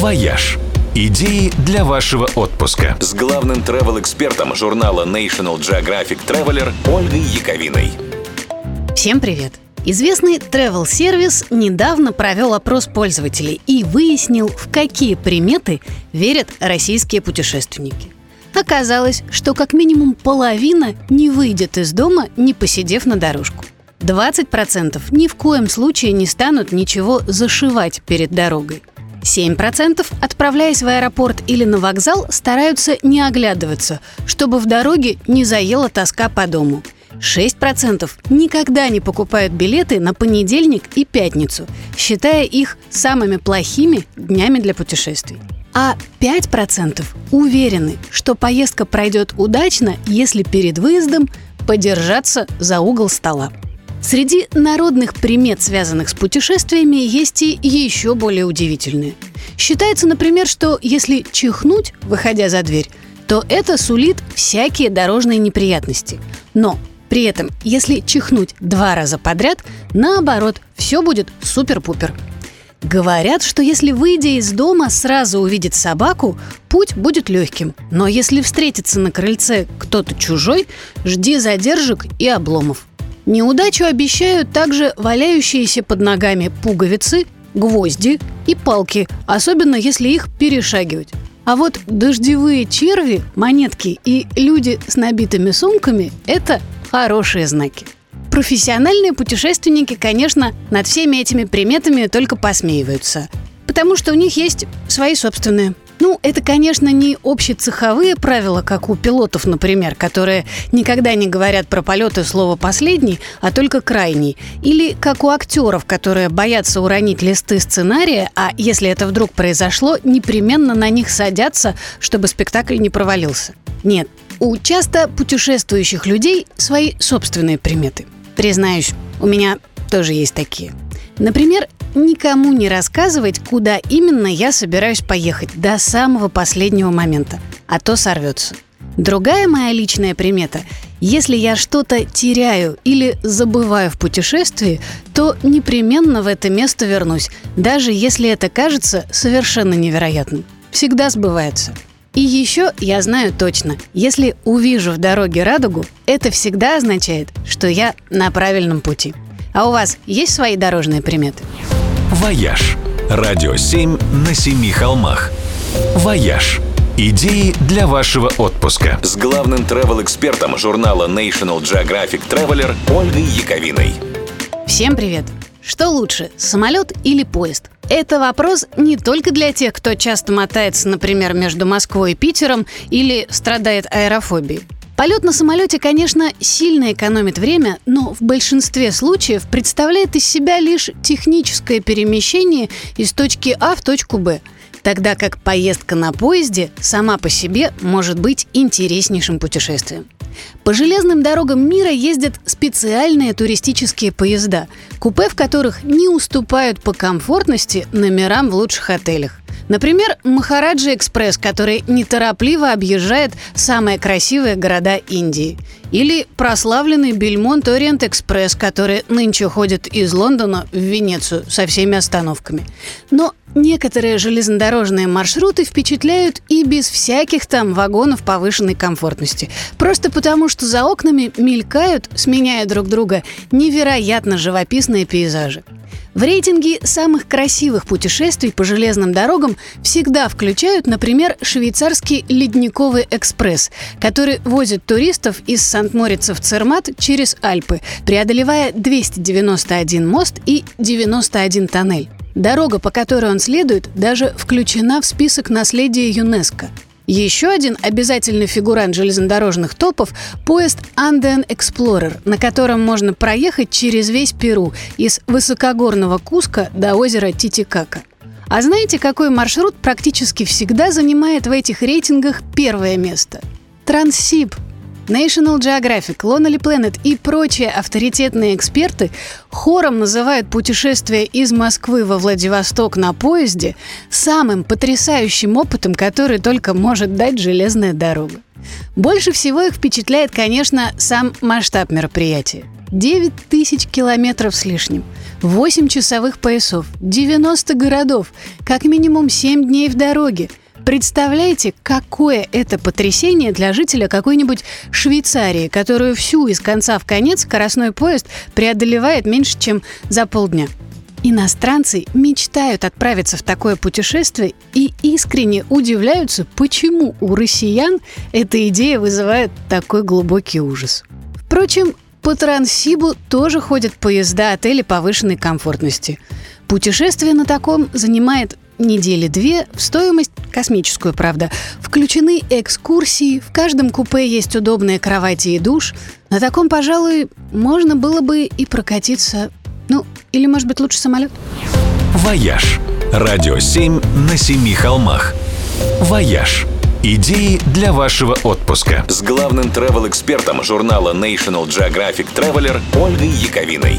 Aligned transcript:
«Вояж». 0.00 0.58
Идеи 0.94 1.52
для 1.66 1.84
вашего 1.84 2.26
отпуска. 2.34 2.96
С 3.00 3.12
главным 3.12 3.58
travel-экспертом 3.58 4.54
журнала 4.54 5.04
National 5.04 5.58
Geographic 5.58 6.20
Traveler 6.26 6.72
Ольгой 6.90 7.20
Яковиной. 7.20 7.92
Всем 8.96 9.20
привет! 9.20 9.52
Известный 9.84 10.38
travel 10.38 10.88
сервис 10.88 11.44
недавно 11.50 12.14
провел 12.14 12.54
опрос 12.54 12.86
пользователей 12.86 13.60
и 13.66 13.84
выяснил, 13.84 14.48
в 14.48 14.70
какие 14.70 15.16
приметы 15.16 15.82
верят 16.14 16.48
российские 16.60 17.20
путешественники. 17.20 18.10
Оказалось, 18.54 19.22
что 19.30 19.52
как 19.52 19.74
минимум 19.74 20.14
половина 20.14 20.94
не 21.10 21.28
выйдет 21.28 21.76
из 21.76 21.92
дома, 21.92 22.28
не 22.38 22.54
посидев 22.54 23.04
на 23.04 23.16
дорожку. 23.16 23.66
20% 23.98 24.98
ни 25.10 25.26
в 25.26 25.34
коем 25.34 25.68
случае 25.68 26.12
не 26.12 26.24
станут 26.24 26.72
ничего 26.72 27.20
зашивать 27.26 28.00
перед 28.06 28.30
дорогой. 28.30 28.82
7% 29.22 30.06
отправляясь 30.20 30.82
в 30.82 30.86
аэропорт 30.86 31.42
или 31.46 31.64
на 31.64 31.78
вокзал, 31.78 32.26
стараются 32.30 32.96
не 33.02 33.20
оглядываться, 33.20 34.00
чтобы 34.26 34.58
в 34.58 34.66
дороге 34.66 35.18
не 35.26 35.44
заела 35.44 35.88
тоска 35.88 36.28
по 36.28 36.46
дому. 36.46 36.82
6% 37.18 38.10
никогда 38.30 38.88
не 38.88 39.00
покупают 39.00 39.52
билеты 39.52 40.00
на 40.00 40.14
понедельник 40.14 40.84
и 40.94 41.04
пятницу, 41.04 41.66
считая 41.96 42.44
их 42.44 42.78
самыми 42.88 43.36
плохими 43.36 44.06
днями 44.16 44.58
для 44.58 44.74
путешествий. 44.74 45.38
А 45.72 45.96
5% 46.20 47.04
уверены, 47.30 47.98
что 48.10 48.34
поездка 48.34 48.84
пройдет 48.84 49.34
удачно, 49.36 49.96
если 50.06 50.42
перед 50.42 50.78
выездом 50.78 51.28
подержаться 51.66 52.46
за 52.58 52.80
угол 52.80 53.08
стола. 53.08 53.52
Среди 54.02 54.48
народных 54.54 55.14
примет, 55.14 55.62
связанных 55.62 56.08
с 56.08 56.14
путешествиями, 56.14 56.96
есть 56.96 57.42
и 57.42 57.58
еще 57.62 58.14
более 58.14 58.44
удивительные. 58.44 59.14
Считается, 59.56 60.06
например, 60.06 60.46
что 60.46 60.78
если 60.82 61.24
чихнуть, 61.30 61.92
выходя 62.02 62.48
за 62.48 62.62
дверь, 62.62 62.88
то 63.28 63.44
это 63.48 63.76
сулит 63.76 64.16
всякие 64.34 64.90
дорожные 64.90 65.38
неприятности. 65.38 66.18
Но 66.54 66.78
при 67.08 67.24
этом, 67.24 67.50
если 67.62 68.00
чихнуть 68.00 68.54
два 68.58 68.94
раза 68.94 69.18
подряд, 69.18 69.62
наоборот, 69.92 70.60
все 70.76 71.02
будет 71.02 71.28
супер-пупер. 71.42 72.14
Говорят, 72.82 73.42
что 73.42 73.62
если, 73.62 73.92
выйдя 73.92 74.30
из 74.38 74.50
дома, 74.52 74.88
сразу 74.88 75.40
увидеть 75.40 75.74
собаку, 75.74 76.38
путь 76.68 76.96
будет 76.96 77.28
легким. 77.28 77.74
Но 77.90 78.06
если 78.06 78.40
встретится 78.40 78.98
на 78.98 79.10
крыльце 79.10 79.66
кто-то 79.78 80.14
чужой, 80.14 80.66
жди 81.04 81.38
задержек 81.38 82.06
и 82.18 82.26
обломов. 82.28 82.86
Неудачу 83.30 83.84
обещают 83.84 84.50
также 84.50 84.92
валяющиеся 84.96 85.84
под 85.84 86.00
ногами 86.00 86.50
пуговицы, 86.64 87.26
гвозди 87.54 88.18
и 88.48 88.56
палки, 88.56 89.06
особенно 89.24 89.76
если 89.76 90.08
их 90.08 90.28
перешагивать. 90.36 91.10
А 91.44 91.54
вот 91.54 91.78
дождевые 91.86 92.64
черви, 92.64 93.22
монетки 93.36 94.00
и 94.04 94.26
люди 94.34 94.80
с 94.88 94.96
набитыми 94.96 95.52
сумками– 95.52 96.10
это 96.26 96.60
хорошие 96.90 97.46
знаки. 97.46 97.86
Профессиональные 98.32 99.12
путешественники, 99.12 99.94
конечно, 99.94 100.52
над 100.72 100.88
всеми 100.88 101.18
этими 101.18 101.44
приметами 101.44 102.08
только 102.08 102.34
посмеиваются, 102.34 103.28
потому 103.64 103.94
что 103.94 104.10
у 104.10 104.16
них 104.16 104.36
есть 104.36 104.66
свои 104.88 105.14
собственные– 105.14 105.74
ну, 106.00 106.18
это, 106.22 106.40
конечно, 106.40 106.88
не 106.88 107.16
общецеховые 107.22 108.16
правила, 108.16 108.62
как 108.62 108.88
у 108.88 108.96
пилотов, 108.96 109.44
например, 109.44 109.94
которые 109.94 110.46
никогда 110.72 111.14
не 111.14 111.26
говорят 111.26 111.68
про 111.68 111.82
полеты 111.82 112.24
слово 112.24 112.56
«последний», 112.56 113.20
а 113.40 113.52
только 113.52 113.80
«крайний». 113.80 114.36
Или 114.62 114.96
как 114.98 115.22
у 115.22 115.28
актеров, 115.28 115.84
которые 115.84 116.28
боятся 116.28 116.80
уронить 116.80 117.22
листы 117.22 117.60
сценария, 117.60 118.30
а 118.34 118.50
если 118.56 118.88
это 118.88 119.06
вдруг 119.06 119.32
произошло, 119.32 119.98
непременно 120.02 120.74
на 120.74 120.88
них 120.88 121.10
садятся, 121.10 121.74
чтобы 122.00 122.28
спектакль 122.28 122.78
не 122.78 122.90
провалился. 122.90 123.54
Нет, 123.84 124.08
у 124.38 124.56
часто 124.56 125.06
путешествующих 125.08 126.06
людей 126.06 126.46
свои 126.56 126.94
собственные 126.98 127.58
приметы. 127.58 128.06
Признаюсь, 128.36 128.92
у 129.20 129.26
меня 129.26 129.58
тоже 129.90 130.12
есть 130.14 130.34
такие. 130.34 130.72
Например, 131.18 131.68
никому 131.94 132.52
не 132.52 132.68
рассказывать, 132.68 133.40
куда 133.40 133.76
именно 133.76 134.26
я 134.26 134.52
собираюсь 134.52 135.02
поехать 135.02 135.50
до 135.60 135.78
самого 135.78 136.28
последнего 136.28 136.90
момента, 136.90 137.40
а 137.66 137.78
то 137.80 137.96
сорвется. 137.96 138.54
Другая 138.96 139.48
моя 139.48 139.72
личная 139.72 140.14
примета– 140.14 140.60
если 141.00 141.34
я 141.34 141.56
что-то 141.56 142.04
теряю 142.04 142.76
или 142.84 143.16
забываю 143.22 143.90
в 143.90 143.98
путешествии, 143.98 144.80
то 145.14 145.36
непременно 145.42 146.22
в 146.22 146.26
это 146.26 146.50
место 146.50 146.84
вернусь, 146.84 147.30
даже 147.56 147.90
если 147.90 148.28
это 148.28 148.50
кажется 148.50 149.06
совершенно 149.10 149.74
невероятным. 149.74 150.44
Всегда 150.70 151.08
сбывается. 151.08 151.74
И 152.14 152.20
еще 152.20 152.72
я 152.80 153.00
знаю 153.02 153.32
точно, 153.32 153.76
если 153.94 154.36
увижу 154.44 154.92
в 154.92 154.98
дороге 154.98 155.42
радугу, 155.42 155.84
это 156.06 156.30
всегда 156.30 156.76
означает, 156.76 157.28
что 157.46 157.66
я 157.66 157.94
на 158.10 158.30
правильном 158.30 158.80
пути. 158.80 159.14
А 159.52 159.68
у 159.68 159.72
вас 159.72 159.98
есть 160.06 160.34
свои 160.34 160.56
дорожные 160.56 161.02
приметы? 161.02 161.42
«Вояж». 162.10 162.76
Радио 163.08 163.56
7 163.56 163.98
на 164.26 164.34
семи 164.34 164.70
холмах. 164.70 165.30
«Вояж». 165.96 166.60
Идеи 166.96 167.54
для 167.66 167.86
вашего 167.86 168.30
отпуска. 168.36 168.98
С 169.02 169.16
главным 169.16 169.60
travel-экспертом 169.60 170.58
журнала 170.58 171.08
National 171.08 171.60
Geographic 171.62 172.20
Traveler 172.28 172.74
Ольгой 172.94 173.22
Яковиной. 173.22 173.94
Всем 174.66 174.96
привет! 174.96 175.24
Что 175.62 175.88
лучше, 175.88 176.30
самолет 176.36 176.92
или 177.02 177.22
поезд? 177.22 177.70
Это 177.88 178.20
вопрос 178.20 178.66
не 178.76 178.96
только 178.96 179.30
для 179.32 179.52
тех, 179.52 179.72
кто 179.72 179.94
часто 179.94 180.32
мотается, 180.32 180.88
например, 180.88 181.32
между 181.32 181.64
Москвой 181.64 182.12
и 182.12 182.14
Питером 182.14 182.66
или 182.90 183.26
страдает 183.30 183.86
аэрофобией. 183.90 184.62
Полет 185.00 185.24
на 185.24 185.32
самолете, 185.32 185.78
конечно, 185.78 186.30
сильно 186.40 186.92
экономит 186.92 187.38
время, 187.38 187.78
но 187.86 188.12
в 188.12 188.20
большинстве 188.20 188.92
случаев 188.92 189.46
представляет 189.50 190.14
из 190.14 190.26
себя 190.26 190.60
лишь 190.60 190.90
техническое 191.02 191.80
перемещение 191.80 192.68
из 192.98 193.14
точки 193.14 193.56
А 193.60 193.74
в 193.74 193.80
точку 193.80 194.18
Б, 194.18 194.42
тогда 194.82 195.14
как 195.14 195.38
поездка 195.38 195.94
на 195.94 196.12
поезде 196.12 196.70
сама 196.80 197.16
по 197.16 197.30
себе 197.30 197.72
может 197.80 198.20
быть 198.20 198.46
интереснейшим 198.52 199.38
путешествием. 199.38 200.06
По 200.64 200.74
железным 200.74 201.22
дорогам 201.22 201.66
мира 201.66 201.88
ездят 201.88 202.34
специальные 202.44 203.32
туристические 203.32 204.12
поезда, 204.12 204.68
купе 204.98 205.30
в 205.30 205.34
которых 205.34 205.82
не 205.82 206.10
уступают 206.10 206.82
по 206.82 206.92
комфортности 206.92 207.86
номерам 207.92 208.50
в 208.50 208.54
лучших 208.54 208.90
отелях. 208.90 209.39
Например, 209.70 210.18
Махараджа 210.24 210.94
Экспресс, 210.94 211.38
который 211.38 211.84
неторопливо 211.86 212.72
объезжает 212.72 213.30
самые 213.54 214.00
красивые 214.00 214.56
города 214.56 214.96
Индии. 214.96 215.58
Или 215.92 216.26
прославленный 216.36 217.12
Бельмонт 217.12 217.68
Ориент 217.68 218.02
Экспресс, 218.02 218.56
который 218.56 219.04
нынче 219.08 219.48
ходит 219.48 219.86
из 219.86 220.12
Лондона 220.12 220.66
в 220.72 220.76
Венецию 220.76 221.44
со 221.48 221.68
всеми 221.68 221.96
остановками. 221.96 222.64
Но 223.12 223.32
некоторые 223.54 224.18
железнодорожные 224.18 225.06
маршруты 225.06 225.64
впечатляют 225.64 226.42
и 226.48 226.64
без 226.64 226.88
всяких 226.88 227.46
там 227.46 227.72
вагонов 227.72 228.24
повышенной 228.24 228.74
комфортности. 228.74 229.50
Просто 229.78 230.10
потому, 230.10 230.48
что 230.48 230.66
за 230.66 230.84
окнами 230.84 231.30
мелькают, 231.36 232.08
сменяя 232.16 232.66
друг 232.66 232.88
друга, 232.88 233.22
невероятно 233.52 234.36
живописные 234.36 235.06
пейзажи. 235.06 235.62
В 236.14 236.22
рейтинге 236.22 236.80
самых 236.82 237.28
красивых 237.28 237.86
путешествий 237.86 238.52
по 238.52 238.64
железным 238.64 239.12
дорогам 239.12 239.56
всегда 239.82 240.28
включают, 240.28 240.86
например, 240.86 241.36
швейцарский 241.40 242.24
ледниковый 242.28 243.06
экспресс, 243.10 243.70
который 244.00 244.40
возит 244.44 244.84
туристов 244.84 245.40
из 245.46 245.62
Сант-Морица 245.62 246.34
в 246.34 246.40
Цермат 246.40 246.90
через 246.98 247.36
Альпы, 247.42 247.80
преодолевая 248.04 248.72
291 248.72 250.08
мост 250.08 250.40
и 250.46 250.64
91 250.78 251.68
тоннель. 251.68 252.08
Дорога, 252.34 252.78
по 252.78 252.90
которой 252.90 253.30
он 253.30 253.38
следует, 253.38 253.88
даже 253.94 254.34
включена 254.36 255.00
в 255.00 255.06
список 255.06 255.48
наследия 255.50 256.10
ЮНЕСКО. 256.10 256.70
Еще 257.12 257.48
один 257.48 257.76
обязательный 257.82 258.46
фигурант 258.46 258.94
железнодорожных 258.94 259.74
топов– 259.74 260.14
поезд 260.46 260.78
Andean 260.94 261.44
Explorer, 261.48 262.20
на 262.24 262.38
котором 262.38 262.82
можно 262.82 263.14
проехать 263.14 263.70
через 263.70 264.10
весь 264.10 264.30
Перу 264.30 264.72
из 264.96 265.18
высокогорного 265.26 266.18
Куска 266.18 266.70
до 266.72 266.94
озера 266.94 267.32
Титикака. 267.32 268.04
А 268.46 268.62
знаете, 268.62 269.00
какой 269.00 269.28
маршрут 269.28 269.74
практически 269.74 270.44
всегда 270.44 270.92
занимает 270.92 271.48
в 271.48 271.50
этих 271.50 271.82
рейтингах 271.82 272.42
первое 272.54 272.96
место? 272.96 273.40
Транссиб– 273.84 274.54
National 275.10 275.58
Geographic, 275.58 276.18
Lonely 276.18 276.58
Planet 276.60 277.00
и 277.02 277.16
прочие 277.16 277.68
авторитетные 277.68 278.54
эксперты 278.54 279.10
хором 279.48 279.98
называют 279.98 280.48
путешествие 280.48 281.26
из 281.26 281.50
Москвы 281.50 282.04
во 282.04 282.16
Владивосток 282.18 282.96
на 282.96 283.12
поезде 283.12 283.74
самым 284.08 284.62
потрясающим 284.62 285.56
опытом, 285.56 285.96
который 285.96 286.38
только 286.38 286.74
может 286.74 287.16
дать 287.16 287.40
железная 287.40 287.92
дорога. 287.92 288.36
Больше 288.94 289.32
всего 289.32 289.62
их 289.62 289.74
впечатляет, 289.74 290.30
конечно, 290.30 290.92
сам 290.96 291.32
масштаб 291.40 291.90
мероприятия. 291.90 292.64
9 292.92 293.32
тысяч 293.48 293.86
километров 293.86 294.54
с 294.54 294.64
лишним, 294.64 295.04
8 295.42 295.88
часовых 295.88 296.38
поясов, 296.38 296.86
90 297.00 297.74
городов, 297.74 298.32
как 298.64 298.84
минимум 298.84 299.28
7 299.28 299.64
дней 299.66 299.88
в 299.88 299.94
дороге. 299.94 300.50
Представляете, 300.90 301.72
какое 301.84 302.48
это 302.50 302.76
потрясение 302.76 303.52
для 303.52 303.72
жителя 303.72 304.08
какой-нибудь 304.08 304.64
Швейцарии, 304.90 305.68
которую 305.68 306.16
всю 306.16 306.48
из 306.48 306.58
конца 306.58 306.98
в 306.98 307.04
конец 307.04 307.42
скоростной 307.42 307.92
поезд 307.92 308.26
преодолевает 308.56 309.24
меньше, 309.24 309.56
чем 309.56 309.82
за 310.08 310.26
полдня. 310.26 310.66
Иностранцы 311.22 312.06
мечтают 312.12 312.84
отправиться 312.84 313.36
в 313.36 313.44
такое 313.44 313.76
путешествие 313.76 314.54
и 314.74 314.92
искренне 315.02 315.64
удивляются, 315.70 316.44
почему 316.56 317.14
у 317.20 317.36
россиян 317.36 318.00
эта 318.32 318.66
идея 318.66 318.98
вызывает 318.98 319.52
такой 319.68 320.02
глубокий 320.02 320.60
ужас. 320.60 321.04
Впрочем, 321.36 321.94
по 322.20 322.34
Транссибу 322.34 323.14
тоже 323.28 323.60
ходят 323.60 323.92
поезда 323.92 324.54
отели 324.54 324.82
повышенной 324.82 325.36
комфортности. 325.36 326.18
Путешествие 326.66 327.34
на 327.34 327.44
таком 327.44 327.88
занимает 327.92 328.58
недели 328.80 329.28
две 329.28 329.66
в 329.72 329.80
стоимость 329.80 330.32
космическую, 330.50 331.14
правда. 331.14 331.50
Включены 331.80 332.42
экскурсии, 332.50 333.40
в 333.40 333.52
каждом 333.52 333.90
купе 333.90 334.26
есть 334.26 334.56
удобные 334.56 334.98
кровати 334.98 335.48
и 335.48 335.58
душ. 335.58 335.94
На 336.30 336.40
таком, 336.40 336.68
пожалуй, 336.68 337.28
можно 337.52 337.96
было 337.96 338.20
бы 338.20 338.44
и 338.44 338.66
прокатиться 338.66 339.50
ну, 339.90 340.06
или, 340.30 340.46
может 340.46 340.68
быть, 340.68 340.78
лучше 340.78 340.98
самолет? 340.98 341.32
«Вояж». 342.14 342.78
Радио 343.12 343.58
7 343.58 344.00
на 344.28 344.36
семи 344.36 344.72
холмах. 344.72 345.34
«Вояж». 346.00 346.66
Идеи 347.02 347.60
для 347.66 347.92
вашего 347.92 348.38
отпуска. 348.44 349.04
С 349.08 349.20
главным 349.20 349.66
travel-экспертом 349.66 350.62
журнала 350.62 351.12
National 351.12 351.66
Geographic 351.66 352.28
Traveler 352.34 352.80
Ольгой 352.94 353.28
Яковиной. 353.28 353.98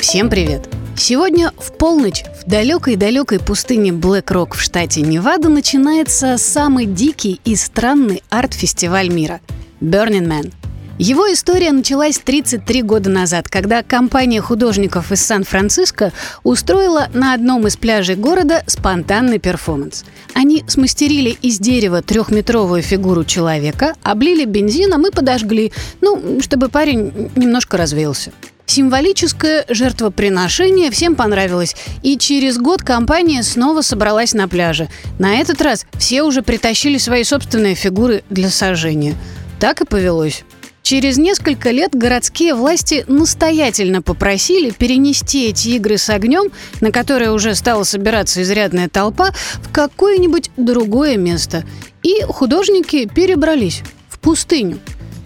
Всем 0.00 0.28
привет! 0.28 0.68
Сегодня 1.00 1.50
в 1.58 1.72
полночь 1.72 2.24
в 2.44 2.46
далекой-далекой 2.46 3.40
пустыне 3.40 3.90
Блэк-Рок 3.90 4.54
в 4.54 4.60
штате 4.60 5.00
Невада 5.00 5.48
начинается 5.48 6.36
самый 6.36 6.84
дикий 6.84 7.40
и 7.42 7.56
странный 7.56 8.22
арт-фестиваль 8.28 9.08
мира– 9.08 9.40
Burning 9.80 10.26
Man– 10.26 10.52
его 10.98 11.32
история 11.32 11.72
началась 11.72 12.18
33 12.18 12.82
года 12.82 13.08
назад, 13.08 13.48
когда 13.48 13.82
компания 13.82 14.42
художников 14.42 15.12
из 15.12 15.24
Сан-Франциско 15.24 16.12
устроила 16.42 17.08
на 17.14 17.32
одном 17.32 17.66
из 17.66 17.78
пляжей 17.78 18.16
города 18.16 18.62
спонтанный 18.66 19.38
перформанс. 19.38 20.04
Они 20.34 20.62
смастерили 20.66 21.30
из 21.40 21.58
дерева 21.58 22.02
трехметровую 22.02 22.82
фигуру 22.82 23.24
человека, 23.24 23.94
облили 24.02 24.44
бензином 24.44 25.06
и 25.06 25.10
подожгли, 25.10 25.72
ну, 26.02 26.38
чтобы 26.42 26.68
парень 26.68 27.30
немножко 27.34 27.78
развеялся. 27.78 28.30
Символическое 28.70 29.64
жертвоприношение 29.68 30.92
всем 30.92 31.16
понравилось, 31.16 31.74
и 32.04 32.16
через 32.16 32.56
год 32.56 32.82
компания 32.82 33.42
снова 33.42 33.80
собралась 33.80 34.32
на 34.32 34.46
пляже. 34.46 34.88
На 35.18 35.40
этот 35.40 35.60
раз 35.60 35.86
все 35.98 36.22
уже 36.22 36.42
притащили 36.42 36.96
свои 36.96 37.24
собственные 37.24 37.74
фигуры 37.74 38.22
для 38.30 38.48
сожжения. 38.48 39.16
Так 39.58 39.80
и 39.80 39.84
повелось. 39.84 40.44
Через 40.84 41.18
несколько 41.18 41.72
лет 41.72 41.96
городские 41.96 42.54
власти 42.54 43.04
настоятельно 43.08 44.02
попросили 44.02 44.70
перенести 44.70 45.48
эти 45.48 45.70
игры 45.70 45.98
с 45.98 46.08
огнем, 46.08 46.52
на 46.80 46.92
которые 46.92 47.32
уже 47.32 47.56
стала 47.56 47.82
собираться 47.82 48.40
изрядная 48.40 48.88
толпа, 48.88 49.32
в 49.64 49.72
какое-нибудь 49.72 50.52
другое 50.56 51.16
место. 51.16 51.64
И 52.04 52.22
художники 52.22 53.08
перебрались 53.12 53.82
в 54.08 54.20
пустыню, 54.20 54.78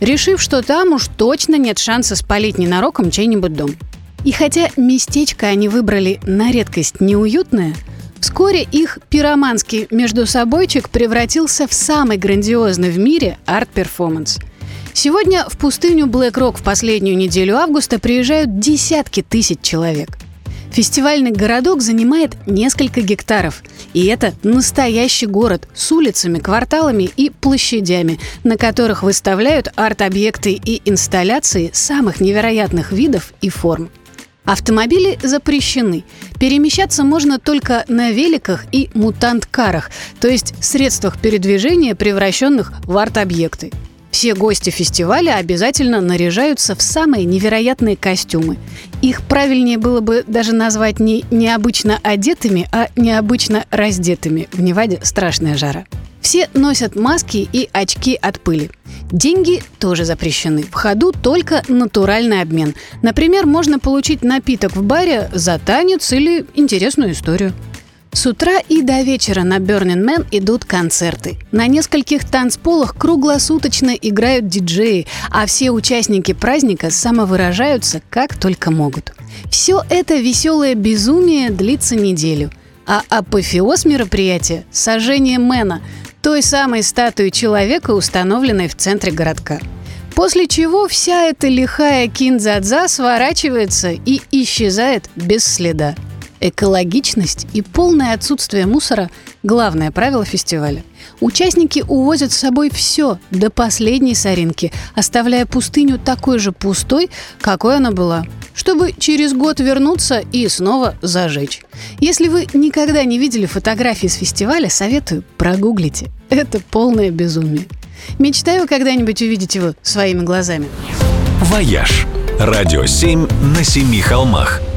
решив, 0.04 0.40
что 0.40 0.62
там 0.62 0.92
уж 0.92 1.08
точно 1.08 1.56
нет 1.56 1.78
шанса 1.78 2.16
спалить 2.16 2.58
ненароком 2.58 3.10
чей-нибудь 3.10 3.54
дом. 3.54 3.74
И 4.24 4.32
хотя 4.32 4.68
местечко 4.76 5.46
они 5.46 5.68
выбрали 5.68 6.20
на 6.22 6.50
редкость 6.50 7.00
неуютное, 7.00 7.74
вскоре 8.20 8.62
их 8.62 8.98
пироманский 9.10 9.86
междусобойчик 9.90 10.88
превратился 10.88 11.66
в 11.66 11.74
самый 11.74 12.16
грандиозный 12.16 12.90
в 12.90 12.98
мире 12.98 13.38
арт-перформанс– 13.46 14.38
Сегодня 14.96 15.44
в 15.48 15.58
пустыню 15.58 16.06
Блэк 16.06 16.38
Рок 16.38 16.56
в 16.56 16.62
последнюю 16.62 17.16
неделю 17.16 17.56
августа 17.56 17.98
приезжают 17.98 18.60
десятки 18.60 19.22
тысяч 19.22 19.58
человек. 19.60 20.16
Фестивальный 20.74 21.30
городок 21.30 21.82
занимает 21.82 22.32
несколько 22.48 23.00
гектаров. 23.00 23.62
И 23.92 24.06
это 24.06 24.34
настоящий 24.42 25.26
город 25.26 25.68
с 25.72 25.92
улицами, 25.92 26.40
кварталами 26.40 27.08
и 27.16 27.30
площадями, 27.30 28.18
на 28.42 28.56
которых 28.56 29.04
выставляют 29.04 29.68
арт-объекты 29.76 30.50
и 30.52 30.82
инсталляции 30.84 31.70
самых 31.72 32.20
невероятных 32.20 32.90
видов 32.90 33.34
и 33.40 33.50
форм. 33.50 33.88
Автомобили 34.44 35.16
запрещены. 35.22 36.02
Перемещаться 36.40 37.04
можно 37.04 37.38
только 37.38 37.84
на 37.86 38.10
великах 38.10 38.64
и 38.72 38.90
мутант-карах, 38.94 39.92
то 40.20 40.26
есть 40.26 40.54
средствах 40.60 41.20
передвижения, 41.20 41.94
превращенных 41.94 42.72
в 42.82 42.98
арт-объекты. 42.98 43.70
Все 44.14 44.32
гости 44.32 44.70
фестиваля 44.70 45.38
обязательно 45.38 46.00
наряжаются 46.00 46.76
в 46.76 46.82
самые 46.82 47.24
невероятные 47.24 47.96
костюмы. 47.96 48.58
Их 49.02 49.22
правильнее 49.22 49.76
было 49.76 49.98
бы 49.98 50.22
даже 50.24 50.54
назвать 50.54 51.00
не 51.00 51.24
необычно 51.32 51.98
одетыми, 52.00 52.68
а 52.70 52.86
необычно 52.94 53.64
раздетыми. 53.72 54.48
В 54.52 54.60
Неваде 54.60 55.00
страшная 55.02 55.56
жара. 55.56 55.84
Все 56.20 56.48
носят 56.54 56.94
маски 56.94 57.48
и 57.52 57.68
очки 57.72 58.14
от 58.14 58.40
пыли. 58.40 58.70
Деньги 59.10 59.64
тоже 59.80 60.04
запрещены. 60.04 60.62
В 60.62 60.74
ходу 60.74 61.10
только 61.10 61.64
натуральный 61.66 62.40
обмен. 62.40 62.76
Например, 63.02 63.46
можно 63.46 63.80
получить 63.80 64.22
напиток 64.22 64.76
в 64.76 64.82
баре 64.84 65.28
за 65.32 65.58
танец 65.58 66.12
или 66.12 66.46
интересную 66.54 67.10
историю. 67.14 67.52
С 68.14 68.26
утра 68.26 68.60
и 68.68 68.80
до 68.80 69.02
вечера 69.02 69.42
на 69.42 69.58
Burning 69.58 70.04
Man 70.04 70.24
идут 70.30 70.64
концерты. 70.64 71.36
На 71.50 71.66
нескольких 71.66 72.24
танцполах 72.24 72.96
круглосуточно 72.96 73.90
играют 73.90 74.46
диджеи, 74.46 75.08
а 75.30 75.46
все 75.46 75.72
участники 75.72 76.32
праздника 76.32 76.90
самовыражаются 76.90 78.00
как 78.10 78.38
только 78.38 78.70
могут. 78.70 79.12
Все 79.50 79.82
это 79.90 80.14
веселое 80.14 80.76
безумие 80.76 81.50
длится 81.50 81.96
неделю. 81.96 82.52
А 82.86 83.02
апофеоз 83.08 83.84
мероприятия– 83.84 84.64
сожжение 84.70 85.40
Мэна, 85.40 85.82
той 86.22 86.40
самой 86.40 86.84
статуи 86.84 87.30
человека, 87.30 87.90
установленной 87.90 88.68
в 88.68 88.76
центре 88.76 89.10
городка. 89.10 89.58
После 90.14 90.46
чего 90.46 90.86
вся 90.86 91.24
эта 91.24 91.48
лихая 91.48 92.06
киндзадза 92.06 92.86
сворачивается 92.86 93.90
и 93.90 94.20
исчезает 94.30 95.10
без 95.16 95.44
следа. 95.44 95.96
Экологичность 96.46 97.46
и 97.54 97.62
полное 97.62 98.12
отсутствие 98.12 98.66
мусора– 98.66 99.10
главное 99.42 99.90
правило 99.90 100.26
фестиваля. 100.26 100.84
Участники 101.20 101.82
увозят 101.88 102.32
с 102.32 102.36
собой 102.36 102.68
все 102.70 103.18
до 103.30 103.48
последней 103.48 104.14
соринки, 104.14 104.70
оставляя 104.94 105.46
пустыню 105.46 105.98
такой 105.98 106.38
же 106.38 106.52
пустой, 106.52 107.08
какой 107.40 107.76
она 107.76 107.92
была, 107.92 108.26
чтобы 108.54 108.92
через 108.92 109.32
год 109.32 109.58
вернуться 109.58 110.22
и 110.32 110.46
снова 110.48 110.96
зажечь. 111.00 111.62
Если 111.98 112.28
вы 112.28 112.46
никогда 112.52 113.04
не 113.04 113.18
видели 113.18 113.46
фотографии 113.46 114.08
с 114.08 114.16
фестиваля, 114.16 114.68
советую 114.68 115.24
прогуглите. 115.38 116.10
Это 116.28 116.60
полное 116.60 117.10
безумие. 117.10 117.64
Мечтаю 118.18 118.68
когда-нибудь 118.68 119.22
увидеть 119.22 119.54
его 119.54 119.72
своими 119.80 120.20
глазами. 120.20 120.66
«Вояж»– 121.40 122.06
радио 122.38 122.84
7 122.84 123.28
на 123.56 123.64
семи 123.64 124.02
холмах– 124.02 124.60